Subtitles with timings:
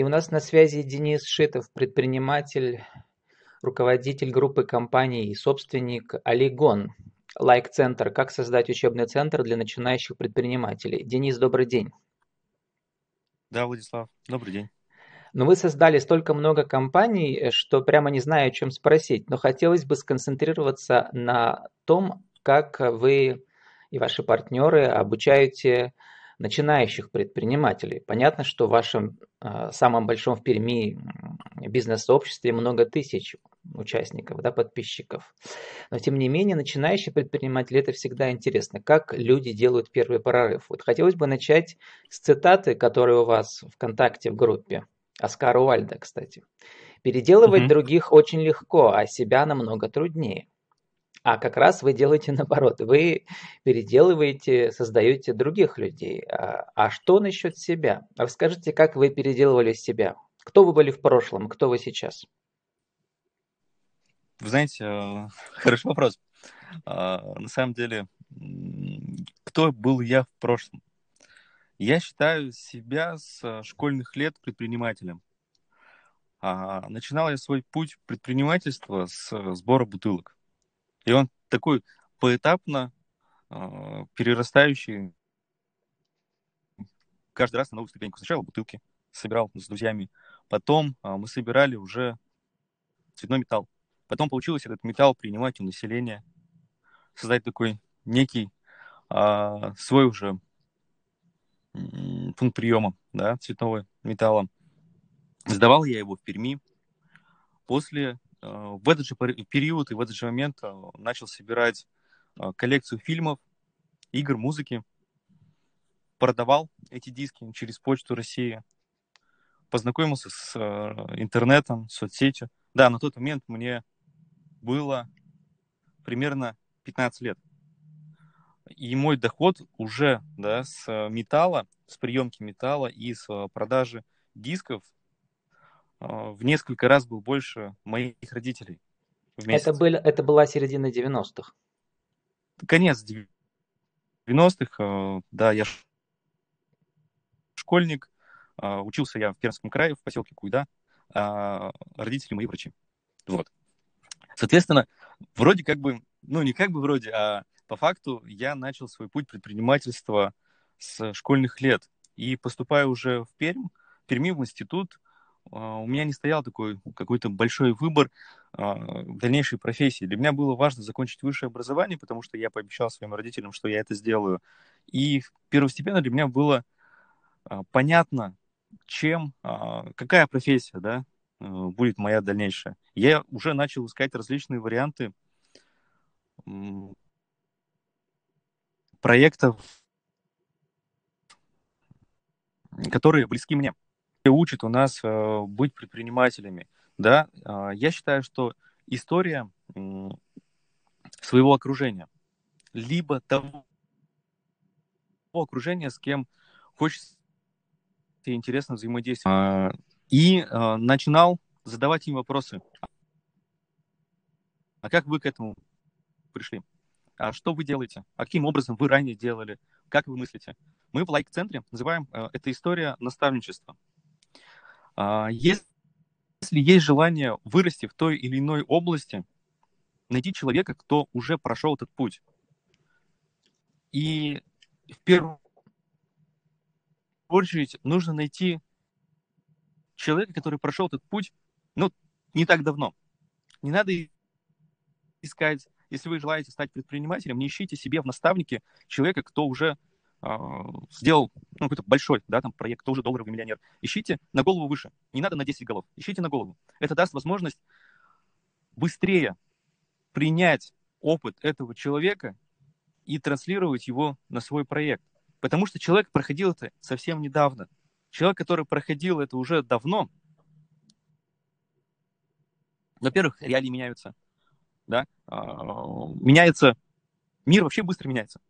[0.00, 2.82] И у нас на связи Денис Шитов, предприниматель,
[3.60, 6.94] руководитель группы компаний и собственник Алигон,
[7.38, 8.10] лайк-центр.
[8.10, 11.04] Как создать учебный центр для начинающих предпринимателей?
[11.04, 11.90] Денис, добрый день.
[13.50, 14.68] Да, Владислав, добрый день.
[15.34, 19.28] Но вы создали столько много компаний, что прямо не знаю, о чем спросить.
[19.28, 23.44] Но хотелось бы сконцентрироваться на том, как вы
[23.90, 25.92] и ваши партнеры обучаете
[26.40, 28.00] начинающих предпринимателей.
[28.00, 30.98] Понятно, что в вашем э, самом большом в Перми
[31.60, 33.36] бизнес-сообществе много тысяч
[33.74, 35.34] участников, да, подписчиков.
[35.90, 40.64] Но тем не менее, начинающие предприниматели это всегда интересно, как люди делают первый прорыв.
[40.70, 41.76] Вот хотелось бы начать
[42.08, 44.86] с цитаты, которые у вас ВКонтакте в группе.
[45.20, 46.42] Оскара Уальда, кстати.
[47.02, 47.68] Переделывать mm-hmm.
[47.68, 50.46] других очень легко, а себя намного труднее.
[51.22, 52.80] А как раз вы делаете наоборот.
[52.80, 53.26] Вы
[53.62, 56.22] переделываете, создаете других людей.
[56.22, 58.06] А, а что насчет себя?
[58.16, 60.16] А скажите, как вы переделывали себя?
[60.38, 62.24] Кто вы были в прошлом, кто вы сейчас?
[64.40, 66.18] Вы знаете, э, хороший вопрос.
[66.86, 68.06] А, на самом деле,
[69.44, 70.82] кто был я в прошлом?
[71.78, 75.22] Я считаю себя с школьных лет предпринимателем.
[76.40, 80.36] А, начинал я свой путь предпринимательства с сбора бутылок.
[81.04, 81.82] И он такой
[82.18, 82.92] поэтапно
[83.50, 85.14] э, перерастающий
[87.32, 88.18] каждый раз на новую ступеньку.
[88.18, 90.10] Сначала бутылки собирал с друзьями,
[90.48, 92.16] потом э, мы собирали уже
[93.14, 93.68] цветной металл.
[94.06, 96.24] Потом получилось этот металл принимать у населения,
[97.14, 98.50] создать такой некий
[99.08, 100.38] э, свой уже
[101.72, 104.46] пункт приема да, цветного металла.
[105.46, 106.58] Сдавал я его в Перми.
[107.66, 111.86] После в этот же период и в этот же момент э, начал собирать
[112.38, 113.38] э, коллекцию фильмов,
[114.12, 114.82] игр, музыки.
[116.18, 118.62] Продавал эти диски через Почту России.
[119.70, 120.56] Познакомился с
[121.16, 122.48] интернетом, соцсетью.
[122.74, 123.84] Да, на тот момент мне
[124.60, 125.08] было
[126.04, 127.38] примерно 15 лет.
[128.76, 134.04] И мой доход уже да, с металла, с приемки металла и с продажи
[134.34, 134.82] дисков
[136.00, 138.80] в несколько раз был больше моих родителей.
[139.36, 141.52] Это, был, это была середина 90-х.
[142.66, 143.04] Конец
[144.26, 145.64] 90-х, а, да, я
[147.54, 148.10] школьник,
[148.56, 150.66] а, учился я в Пермском крае, в поселке Куйда,
[151.12, 152.72] родители мои врачи.
[153.26, 153.50] Вот.
[154.36, 154.86] Соответственно,
[155.34, 159.28] вроде как бы, ну не как бы вроде, а по факту я начал свой путь
[159.28, 160.34] предпринимательства
[160.78, 161.90] с школьных лет.
[162.16, 163.68] И поступая уже в Пермь,
[164.04, 165.09] в Перми в институт, а,
[165.50, 168.10] у меня не стоял такой какой-то большой выбор
[168.52, 170.04] а, дальнейшей профессии.
[170.04, 173.80] Для меня было важно закончить высшее образование, потому что я пообещал своим родителям, что я
[173.80, 174.40] это сделаю.
[174.90, 176.64] И первостепенно для меня было
[177.44, 178.36] а, понятно,
[178.86, 181.04] чем, какая профессия, да,
[181.40, 182.76] будет моя дальнейшая.
[182.94, 185.12] Я уже начал искать различные варианты
[189.00, 189.56] проектов,
[192.92, 193.74] которые близки мне
[194.30, 196.68] учит у нас э, быть предпринимателями.
[196.98, 197.28] Да?
[197.44, 198.54] Э, я считаю, что
[198.86, 199.50] история
[201.20, 202.08] своего окружения,
[202.72, 203.64] либо того
[205.32, 206.26] окружения, с кем
[206.74, 207.16] хочется
[208.24, 209.76] интересно взаимодействовать.
[210.08, 212.60] И э, начинал задавать им вопросы.
[214.80, 215.54] А как вы к этому
[216.32, 216.62] пришли?
[217.16, 218.04] А что вы делаете?
[218.16, 219.58] А каким образом вы ранее делали?
[219.88, 220.56] Как вы мыслите?
[220.92, 223.76] Мы в лайк-центре называем э, это история наставничества.
[225.02, 225.64] А, если
[226.50, 229.24] есть желание вырасти в той или иной области,
[230.10, 232.20] найти человека, кто уже прошел этот путь.
[233.92, 234.42] И
[234.90, 235.40] в первую
[237.28, 238.60] очередь нужно найти
[239.96, 241.32] человека, который прошел этот путь,
[241.76, 241.90] ну,
[242.34, 242.94] не так давно.
[243.62, 243.92] Не надо
[245.22, 249.78] искать, если вы желаете стать предпринимателем, не ищите себе в наставнике человека, кто уже
[250.90, 254.90] сделал ну, какой-то большой да, там, проект, тоже долларовый миллионер, ищите на голову выше.
[255.12, 256.58] Не надо на 10 голов, ищите на голову.
[256.78, 257.58] Это даст возможность
[258.76, 259.36] быстрее
[260.12, 262.36] принять опыт этого человека
[263.06, 265.02] и транслировать его на свой проект.
[265.40, 267.68] Потому что человек проходил это совсем недавно.
[268.10, 270.10] Человек, который проходил это уже давно,
[273.00, 274.14] во-первых, реалии меняются,
[274.86, 275.86] да, а,
[276.20, 276.76] меняется,
[277.46, 278.40] мир вообще быстро меняется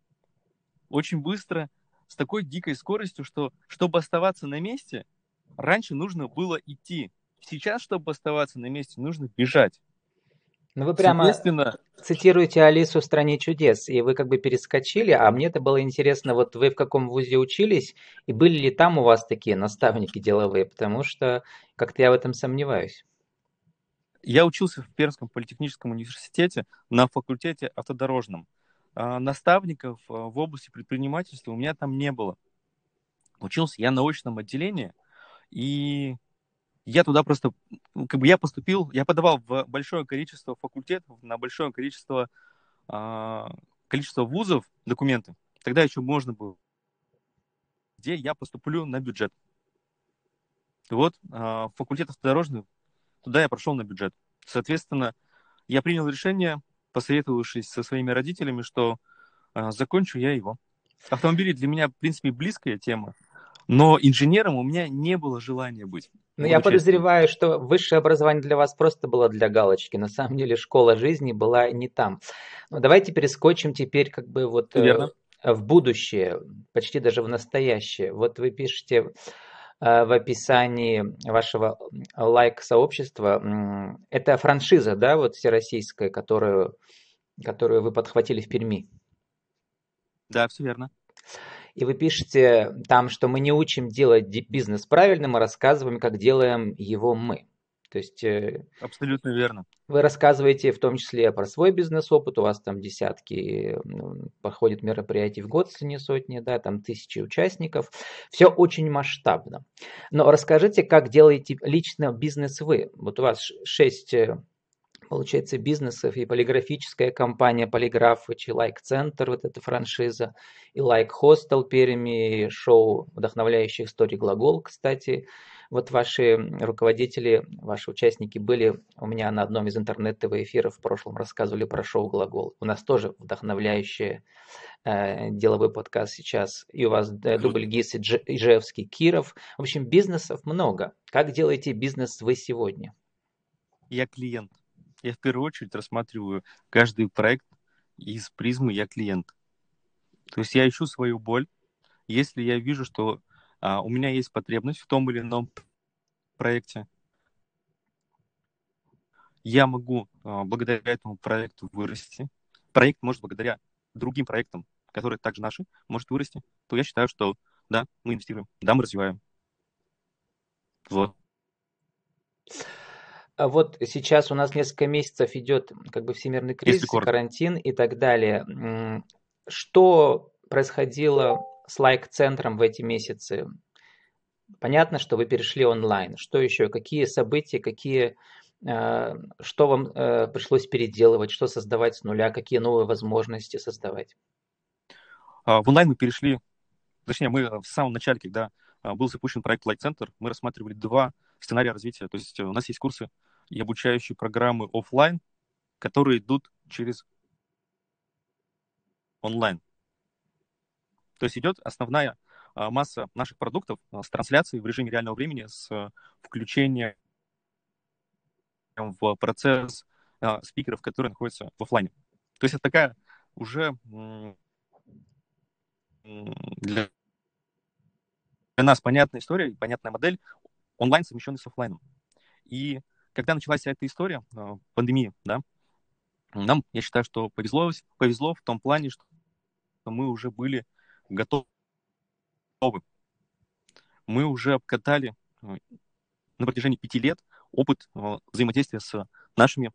[0.91, 1.69] очень быстро,
[2.07, 5.05] с такой дикой скоростью, что чтобы оставаться на месте,
[5.57, 7.11] раньше нужно было идти.
[7.39, 9.79] Сейчас, чтобы оставаться на месте, нужно бежать.
[10.73, 11.33] Ну вы прямо
[12.01, 16.33] цитируете Алису в «Стране чудес», и вы как бы перескочили, а мне это было интересно,
[16.33, 17.93] вот вы в каком вузе учились,
[18.25, 21.43] и были ли там у вас такие наставники деловые, потому что
[21.75, 23.05] как-то я в этом сомневаюсь.
[24.23, 28.47] Я учился в Пермском политехническом университете на факультете автодорожном.
[28.93, 32.37] А наставников а, в области предпринимательства у меня там не было.
[33.39, 34.93] Учился я на очном отделении,
[35.49, 36.15] и
[36.85, 37.51] я туда просто,
[38.07, 42.29] как бы я поступил, я подавал в большое количество факультетов, на большое количество,
[42.87, 43.45] э,
[43.87, 45.35] количество вузов документы.
[45.63, 46.55] Тогда еще можно было,
[47.97, 49.33] где я поступлю на бюджет.
[50.89, 51.15] Вот,
[51.77, 52.65] факультет автодорожный,
[53.21, 54.13] туда я прошел на бюджет.
[54.45, 55.15] Соответственно,
[55.67, 56.61] я принял решение,
[56.91, 58.97] посоветовавшись со своими родителями, что
[59.55, 60.57] э, закончу я его.
[61.09, 63.13] Автомобили для меня, в принципе, близкая тема,
[63.67, 66.09] но инженером у меня не было желания быть.
[66.37, 69.97] Ну, я подозреваю, что высшее образование для вас просто было для галочки.
[69.97, 72.19] На самом деле школа жизни была не там.
[72.69, 75.11] Но давайте перескочим теперь как бы вот э, Верно.
[75.43, 76.41] в будущее,
[76.73, 78.13] почти даже в настоящее.
[78.13, 79.11] Вот вы пишете
[79.81, 81.77] в описании вашего
[82.15, 86.77] лайк-сообщества, это франшиза, да, вот всероссийская, которую,
[87.43, 88.87] которую вы подхватили в Перми?
[90.29, 90.91] Да, все верно
[91.75, 96.73] и вы пишете там, что мы не учим делать бизнес правильно, мы рассказываем, как делаем
[96.77, 97.47] его мы.
[97.91, 98.23] То есть...
[98.23, 99.65] Э, Абсолютно верно.
[99.87, 103.77] Вы рассказываете в том числе про свой бизнес-опыт, у вас там десятки
[104.41, 107.91] проходит мероприятий в год, если не сотни, да, там тысячи участников.
[108.29, 109.65] Все очень масштабно.
[110.09, 112.91] Но расскажите, как делаете лично бизнес вы.
[112.93, 114.37] Вот у вас шесть э,
[115.09, 120.33] получается, бизнесов, и полиграфическая компания Полиграф, и Лайк-центр, вот эта франшиза,
[120.73, 125.27] и Лайк-хостел Перми, и шоу «Вдохновляющих историй глагол», кстати.
[125.71, 131.17] Вот ваши руководители, ваши участники были у меня на одном из интернет-ТВ эфиров в прошлом,
[131.17, 132.55] рассказывали про шоу «Глагол».
[132.59, 134.21] У нас тоже вдохновляющий
[134.83, 136.67] э, деловой подкаст сейчас.
[136.71, 139.33] И у вас э, дубль ГИС Ижевский, Киров.
[139.57, 140.93] В общем, бизнесов много.
[141.05, 142.93] Как делаете бизнес вы сегодня?
[143.89, 144.51] Я клиент
[145.03, 147.45] я в первую очередь рассматриваю каждый проект
[147.97, 149.33] из призмы «я клиент».
[150.31, 151.47] То есть я ищу свою боль.
[152.07, 153.21] Если я вижу, что
[153.61, 155.51] у меня есть потребность в том или ином
[156.37, 156.87] проекте,
[159.43, 162.27] я могу а, благодаря этому проекту вырасти.
[162.71, 163.59] Проект может благодаря
[163.93, 166.41] другим проектам, которые также наши, может вырасти.
[166.67, 167.35] То я считаю, что
[167.69, 169.19] да, мы инвестируем, да, мы развиваем.
[170.89, 171.15] Вот.
[173.35, 177.97] А вот сейчас у нас несколько месяцев идет как бы всемирный кризис, карантин и так
[177.97, 179.03] далее.
[179.47, 181.39] Что происходило
[181.71, 183.47] с лайк-центром в эти месяцы?
[184.59, 186.17] Понятно, что вы перешли онлайн.
[186.17, 186.67] Что еще?
[186.67, 188.17] Какие события, какие,
[188.65, 194.17] э, что вам э, пришлось переделывать, что создавать с нуля, какие новые возможности создавать?
[195.45, 196.39] А, в онлайн мы перешли,
[197.05, 198.51] точнее, мы в самом начале, когда
[198.83, 202.09] а, был запущен проект Light Center, мы рассматривали два сценария развития.
[202.09, 203.09] То есть у нас есть курсы
[203.49, 205.21] и обучающие программы офлайн,
[205.79, 207.05] которые идут через
[209.21, 209.61] онлайн.
[211.21, 212.17] То есть идет основная
[212.55, 216.95] а, масса наших продуктов а, с трансляцией в режиме реального времени, с а, включением
[218.75, 219.85] в процесс
[220.41, 221.89] спикеров, которые находятся в офлайне.
[222.39, 222.95] То есть это такая
[223.35, 223.77] уже
[226.03, 226.89] для
[228.57, 230.19] нас понятная история, понятная модель
[230.77, 231.79] онлайн совмещенный с офлайном.
[232.45, 232.79] И
[233.13, 234.23] когда началась вся эта история,
[234.73, 235.41] пандемии, да,
[236.33, 239.03] нам, я считаю, что повезло, повезло в том плане, что
[239.85, 240.65] мы уже были
[241.11, 241.45] готовы.
[244.07, 245.57] Мы уже обкатали а,
[246.37, 249.71] на протяжении пяти лет опыт а, взаимодействия с нашими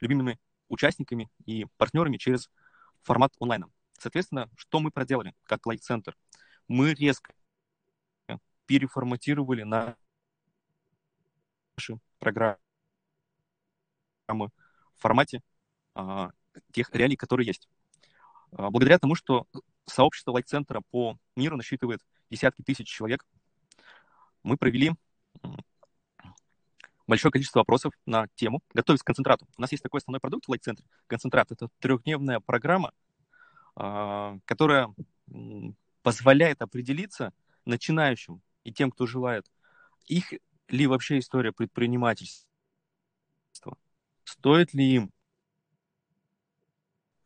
[0.00, 0.38] любимыми
[0.68, 2.50] участниками и партнерами через
[3.02, 3.70] формат онлайна.
[3.98, 6.16] Соответственно, что мы проделали как лайт-центр?
[6.68, 7.34] Мы резко
[8.66, 9.96] переформатировали наши
[12.18, 12.58] программы
[14.28, 14.50] в
[14.96, 15.42] формате
[15.94, 16.30] а,
[16.72, 17.68] тех реалий, которые есть.
[18.52, 19.46] А, благодаря тому, что
[19.86, 22.00] сообщество лайт-центра по миру насчитывает
[22.30, 23.24] десятки тысяч человек,
[24.42, 24.92] мы провели
[27.06, 29.46] большое количество вопросов на тему «Готовить к концентрату».
[29.56, 30.86] У нас есть такой основной продукт в лайт-центре.
[31.06, 32.92] Концентрат— это трехдневная программа,
[33.76, 34.94] а, которая
[36.02, 37.32] позволяет определиться
[37.64, 39.50] начинающим и тем, кто желает,
[40.06, 40.32] их
[40.68, 42.46] ли вообще история предпринимательства,
[44.24, 45.12] стоит ли им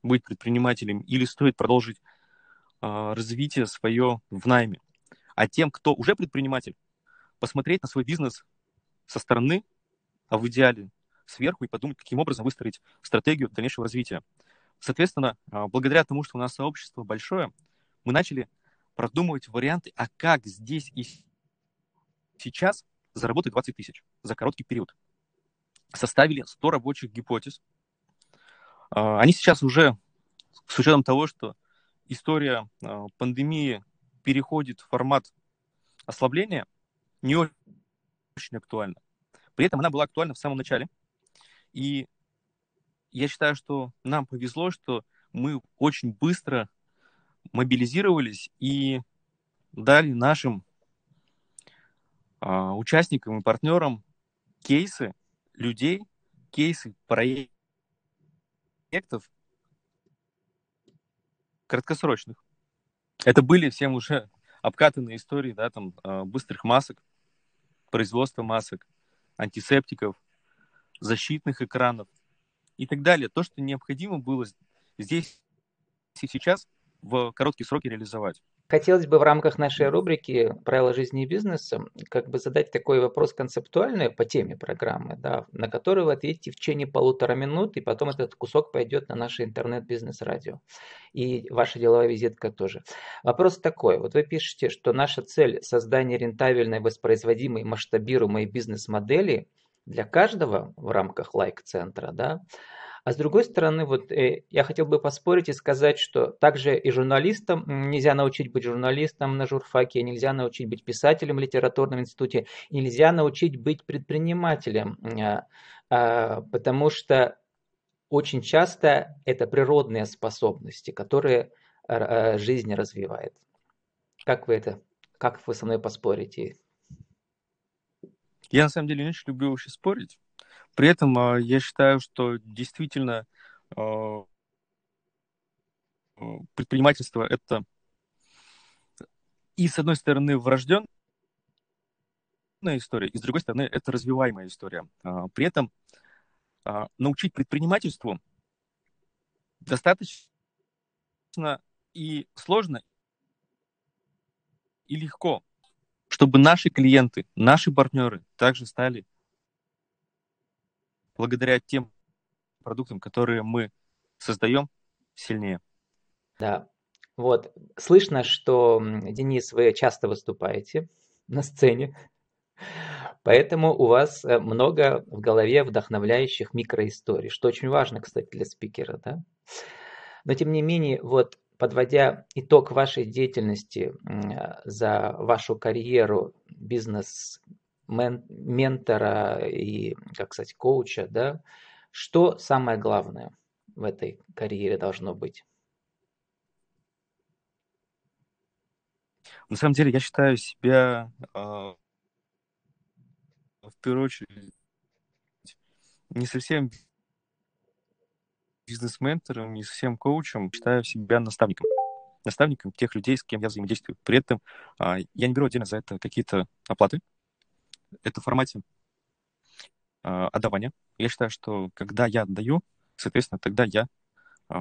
[0.02, 2.00] быть предпринимателем или стоит продолжить
[2.80, 4.80] развитие свое в найме.
[5.34, 6.76] А тем, кто уже предприниматель,
[7.38, 8.44] посмотреть на свой бизнес
[9.06, 9.64] со стороны,
[10.28, 10.90] а в идеале
[11.26, 14.22] сверху и подумать, каким образом выстроить стратегию дальнейшего развития.
[14.80, 17.52] Соответственно, а, благодаря тому, что у нас сообщество большое,
[18.04, 18.48] мы начали
[18.94, 21.04] продумывать варианты, а как здесь и
[22.38, 24.94] сейчас заработать 20 тысяч за короткий период.
[25.92, 27.60] Составили 100 рабочих гипотез.
[28.90, 29.96] А, они сейчас уже,
[30.66, 31.54] с учетом того, что
[32.08, 33.84] история а, пандемии
[34.22, 35.32] переходит в формат
[36.06, 36.66] ослабления,
[37.22, 37.52] не очень
[38.52, 38.96] актуальна.
[39.54, 40.88] При этом она была актуальна в самом начале.
[41.72, 42.06] И
[43.10, 46.68] я считаю, что нам повезло, что мы очень быстро
[47.52, 49.00] мобилизировались и
[49.72, 50.64] дали нашим
[52.40, 54.04] а, участникам и партнерам
[54.62, 55.14] кейсы
[55.54, 56.02] людей,
[56.50, 57.50] кейсы проектов
[61.68, 62.36] краткосрочных.
[63.24, 64.28] Это были всем уже
[64.62, 67.00] обкатанные истории, да, там, а, быстрых масок,
[67.90, 68.86] производства масок,
[69.36, 70.16] антисептиков,
[71.00, 72.08] защитных экранов
[72.76, 73.28] и так далее.
[73.28, 74.44] То, что необходимо было
[74.98, 75.40] здесь
[76.20, 76.66] и сейчас
[77.02, 78.42] в короткие сроки реализовать.
[78.70, 83.32] Хотелось бы в рамках нашей рубрики «Правила жизни и бизнеса» как бы задать такой вопрос
[83.32, 88.10] концептуальный по теме программы, да, на который вы ответите в течение полутора минут, и потом
[88.10, 90.60] этот кусок пойдет на наше интернет-бизнес-радио.
[91.14, 92.82] И ваша деловая визитка тоже.
[93.22, 93.98] Вопрос такой.
[93.98, 99.48] Вот вы пишете, что наша цель– создание рентабельной, воспроизводимой, масштабируемой бизнес-модели
[99.86, 102.42] для каждого в рамках лайк-центра, да,
[103.08, 106.90] а с другой стороны, вот э, я хотел бы поспорить и сказать, что также и
[106.90, 113.10] журналистам нельзя научить быть журналистом на журфаке, нельзя научить быть писателем в литературном институте, нельзя
[113.12, 115.40] научить быть предпринимателем, э,
[115.88, 117.38] э, потому что
[118.10, 121.50] очень часто это природные способности, которые
[121.88, 123.32] э, жизнь развивает.
[124.26, 124.82] Как вы это,
[125.16, 126.56] как вы со мной поспорите?
[128.50, 130.18] Я на самом деле не очень люблю вообще спорить.
[130.78, 133.26] При этом а, я считаю, что действительно
[133.76, 134.22] а,
[136.54, 137.64] предпринимательство это
[139.56, 140.86] и с одной стороны врожденная
[142.76, 144.88] история, и с другой стороны это развиваемая история.
[145.02, 145.72] А, при этом
[146.96, 148.20] научить предпринимательству
[149.58, 150.28] достаточно
[151.92, 152.84] и сложно,
[154.86, 155.42] и легко,
[156.06, 159.04] чтобы наши клиенты, наши партнеры также стали
[161.18, 161.90] благодаря тем
[162.62, 163.70] продуктам, которые мы
[164.18, 164.68] создаем,
[165.14, 165.60] сильнее.
[166.38, 166.68] Да,
[167.16, 167.52] вот.
[167.76, 170.88] Слышно, что, Денис, вы часто выступаете
[171.26, 171.96] на сцене,
[173.24, 179.00] поэтому у вас э, много в голове вдохновляющих микроисторий, что очень важно, кстати, для спикера,
[179.04, 179.22] да?
[180.24, 183.92] Но, тем не менее, вот подводя итог вашей деятельности
[184.64, 187.40] за вашу карьеру бизнес
[187.88, 191.42] мен, ментора и, как сказать, коуча, да,
[191.90, 193.36] что самое главное
[193.74, 195.44] в этой карьере должно быть?
[199.48, 201.74] На самом деле, я считаю себя э, в
[203.80, 204.52] первую очередь
[206.10, 206.70] не совсем
[208.66, 211.66] бизнес-ментором, не совсем коучем, считаю себя наставником.
[212.24, 213.96] Наставником тех людей, с кем я взаимодействую.
[214.02, 214.40] При этом
[214.80, 217.00] э, я не беру отдельно за это какие-то оплаты
[218.02, 218.60] это в формате
[220.02, 220.72] э, отдавания.
[220.98, 222.60] Я считаю, что когда я отдаю,
[222.96, 223.86] соответственно, тогда я
[224.50, 224.54] э,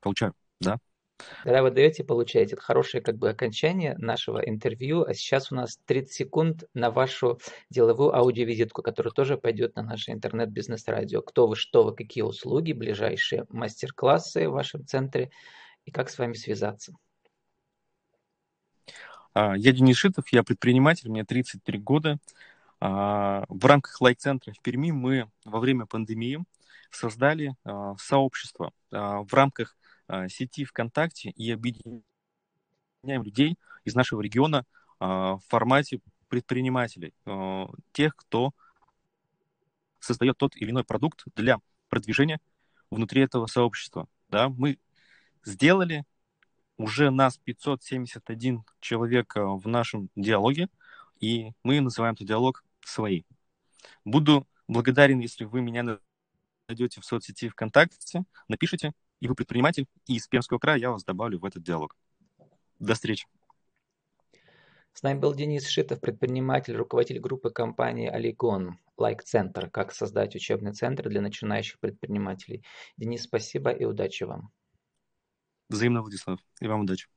[0.00, 0.78] получаю, да.
[1.42, 2.54] Когда вы даете, получаете.
[2.54, 5.04] Это хорошее как бы окончание нашего интервью.
[5.04, 7.38] А сейчас у нас 30 секунд на вашу
[7.70, 11.22] деловую аудиовизитку, которая тоже пойдет на наше интернет-бизнес-радио.
[11.22, 15.30] Кто вы, что вы, какие услуги, ближайшие мастер-классы в вашем центре
[15.84, 16.94] и как с вами связаться.
[19.34, 22.18] А, я Денис Шитов, я предприниматель, мне 33 года.
[22.84, 26.44] А, в рамках лайк-центра в Перми мы во время пандемии
[26.90, 29.76] создали а, сообщество в рамках
[30.28, 32.02] сети ВКонтакте и объединяем
[33.04, 34.66] людей из нашего региона
[34.98, 37.14] в формате предпринимателей,
[37.92, 38.50] тех, кто
[40.00, 41.58] создает тот или иной продукт для
[41.88, 42.40] продвижения
[42.90, 44.06] внутри этого сообщества.
[44.28, 44.78] Да, мы
[45.44, 46.04] сделали
[46.76, 50.68] уже нас 571 человек в нашем диалоге,
[51.20, 53.22] и мы называем этот диалог «Свои».
[54.04, 55.98] Буду благодарен, если вы меня
[56.68, 61.38] найдете в соцсети ВКонтакте, напишите, и вы предприниматель, и из Пермского края я вас добавлю
[61.38, 61.96] в этот диалог.
[62.78, 63.26] До встречи.
[64.92, 70.74] С нами был Денис Шитов, предприниматель, руководитель группы компании Алигон, Лайк Центр, как создать учебный
[70.74, 72.62] центр для начинающих предпринимателей.
[72.98, 74.52] Денис, спасибо и удачи вам.
[75.70, 76.40] Взаимно, Владислав.
[76.60, 77.08] И вам удачи.